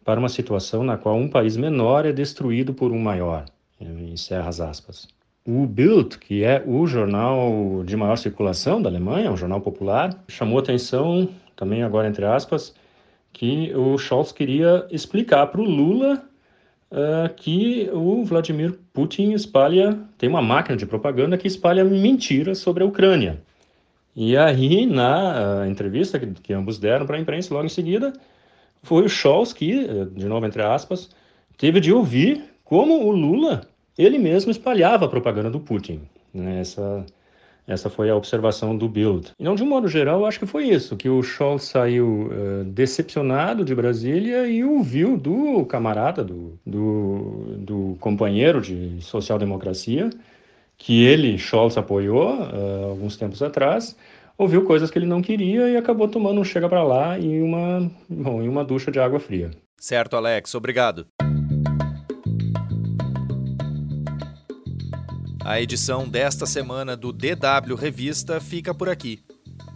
para 0.04 0.20
uma 0.20 0.30
situação 0.30 0.84
na 0.84 0.98
qual 0.98 1.16
um 1.16 1.30
país 1.30 1.56
menor 1.56 2.06
é 2.06 2.12
destruído 2.12 2.74
por 2.74 2.92
um 2.92 3.00
maior. 3.00 3.46
Encerra 3.80 4.50
as 4.50 4.60
aspas. 4.60 5.08
O 5.46 5.66
Bild, 5.66 6.20
que 6.20 6.44
é 6.44 6.62
o 6.68 6.86
jornal 6.86 7.84
de 7.84 7.96
maior 7.96 8.18
circulação 8.18 8.82
da 8.82 8.90
Alemanha, 8.90 9.32
um 9.32 9.38
jornal 9.38 9.62
popular, 9.62 10.16
chamou 10.28 10.60
atenção, 10.60 11.30
também 11.56 11.82
agora 11.82 12.08
entre 12.08 12.26
aspas, 12.26 12.76
que 13.34 13.74
o 13.74 13.98
Scholz 13.98 14.32
queria 14.32 14.86
explicar 14.92 15.48
para 15.48 15.62
o 15.62 15.64
Lula 15.64 16.24
uh, 16.92 17.34
que 17.36 17.90
o 17.94 18.24
Vladimir 18.24 18.78
Putin 18.94 19.32
espalha, 19.32 19.98
tem 20.18 20.30
uma 20.30 20.42
máquina 20.42 20.78
de 20.78 20.86
propaganda 20.86 21.38
que 21.38 21.48
espalha 21.48 21.84
mentiras 21.84 22.60
sobre 22.60 22.84
a 22.84 22.86
Ucrânia. 22.86 23.42
E 24.16 24.36
aí, 24.36 24.86
na 24.86 25.62
uh, 25.64 25.70
entrevista 25.70 26.20
que, 26.20 26.28
que, 26.28 26.54
ambos 26.54 26.78
deram 26.78 27.06
para 27.06 27.18
a 27.18 27.20
imprensa, 27.20 27.54
logo 27.54 27.66
em 27.66 27.70
seguida, 27.70 28.12
foi 28.84 29.04
o 29.04 29.10
Scholz 29.10 29.54
que, 29.54 29.86
eh, 29.86 30.06
de 30.12 30.26
novo 30.26 30.46
entre 30.46 30.62
aspas, 30.62 31.10
teve 31.58 31.80
de 31.80 31.94
ouvir 31.94 32.44
como 32.64 33.06
o 33.06 33.12
Lula, 33.12 33.62
ele 33.98 34.18
mesmo 34.18 34.52
espalhava 34.52 35.06
a 35.06 35.10
propaganda 35.10 35.50
do 35.50 35.60
Putin. 35.60 36.02
Né? 36.34 36.60
Essa, 36.62 37.06
essa 37.68 37.90
foi 37.90 38.10
a 38.10 38.16
observação 38.16 38.76
do 38.76 38.90
Bild. 38.90 39.32
Então, 39.40 39.56
de 39.56 39.64
um 39.64 39.68
modo 39.68 39.88
geral, 39.88 40.22
eu 40.22 40.26
acho 40.26 40.40
que 40.40 40.46
foi 40.46 40.68
isso, 40.68 40.98
que 40.98 41.08
o 41.08 41.22
Scholz 41.22 41.64
saiu 41.64 42.30
uh, 42.32 42.64
decepcionado 42.66 43.64
de 43.64 43.76
Brasília 43.76 44.48
e 44.48 44.64
ouviu 44.64 45.18
do 45.18 45.66
camarada, 45.66 46.24
do, 46.24 46.60
do, 46.66 47.56
do 47.58 47.98
companheiro 48.00 48.60
de 48.60 48.98
social-democracia, 49.02 50.10
que 50.84 51.06
ele, 51.06 51.38
Scholz, 51.38 51.78
apoiou 51.78 52.42
uh, 52.42 52.90
alguns 52.90 53.16
tempos 53.16 53.44
atrás, 53.44 53.96
ouviu 54.36 54.66
coisas 54.66 54.90
que 54.90 54.98
ele 54.98 55.06
não 55.06 55.22
queria 55.22 55.70
e 55.70 55.78
acabou 55.78 56.08
tomando 56.08 56.42
um 56.42 56.44
chega 56.44 56.68
para 56.68 56.84
lá 56.84 57.20
em 57.20 57.44
uma, 57.44 57.92
bom, 58.10 58.42
em 58.42 58.50
uma 58.50 58.66
ducha 58.66 58.92
de 58.92 59.00
água 59.00 59.20
fria. 59.20 59.52
Certo, 59.80 60.16
Alex, 60.16 60.56
obrigado. 60.56 61.06
A 65.46 65.62
edição 65.62 66.10
desta 66.10 66.48
semana 66.48 66.98
do 66.98 67.12
DW 67.12 67.76
Revista 67.76 68.42
fica 68.42 68.74
por 68.74 68.90
aqui. 68.90 69.20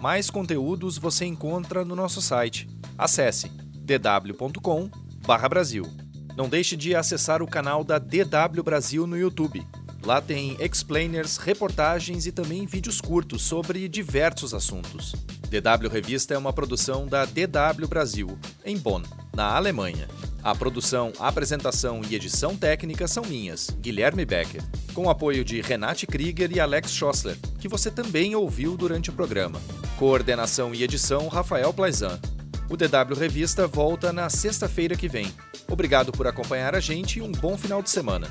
Mais 0.02 0.32
conteúdos 0.32 0.98
você 0.98 1.26
encontra 1.26 1.86
no 1.86 1.96
nosso 1.96 2.20
site. 2.20 2.68
Acesse 2.98 3.52
dw.com/brasil. 3.76 5.84
Não 6.36 6.50
deixe 6.50 6.76
de 6.76 6.96
acessar 6.96 7.44
o 7.44 7.48
canal 7.48 7.84
da 7.84 8.00
DW 8.00 8.64
Brasil 8.64 9.06
no 9.06 9.16
YouTube 9.16 9.64
Lá 10.06 10.22
tem 10.22 10.56
explainers, 10.60 11.38
reportagens 11.38 12.28
e 12.28 12.32
também 12.32 12.68
vídeos 12.68 13.02
curtos 13.02 13.42
sobre 13.42 13.90
diversos 13.90 14.54
assuntos. 14.54 15.16
DW 15.50 15.90
Revista 15.92 16.36
é 16.36 16.38
uma 16.38 16.54
produção 16.54 17.08
da 17.08 17.26
DW 17.26 17.88
Brasil, 17.90 18.38
em 18.64 18.78
Bonn, 18.78 19.02
na 19.36 19.56
Alemanha. 19.56 20.08
A 20.44 20.54
produção, 20.54 21.12
apresentação 21.18 22.02
e 22.08 22.14
edição 22.14 22.56
técnica 22.56 23.08
são 23.08 23.24
minhas, 23.26 23.72
Guilherme 23.82 24.26
Becker, 24.26 24.62
com 24.94 25.10
apoio 25.10 25.44
de 25.44 25.60
Renate 25.60 26.06
Krieger 26.06 26.52
e 26.52 26.60
Alex 26.60 26.92
Schossler, 26.92 27.36
que 27.60 27.68
você 27.68 27.90
também 27.90 28.36
ouviu 28.36 28.78
durante 28.78 29.10
o 29.10 29.14
programa. 29.14 29.60
Coordenação 29.98 30.76
e 30.76 30.84
edição 30.84 31.28
Rafael 31.28 31.74
Plaizan. 31.74 32.20
O 32.70 32.78
DW 32.78 33.18
Revista 33.18 33.66
volta 33.66 34.14
na 34.14 34.30
sexta-feira 34.30 34.96
que 34.96 35.08
vem. 35.08 35.34
Obrigado 35.68 36.12
por 36.12 36.28
acompanhar 36.28 36.76
a 36.76 36.80
gente 36.80 37.18
e 37.18 37.22
um 37.24 37.32
bom 37.32 37.58
final 37.58 37.82
de 37.82 37.90
semana. 37.90 38.28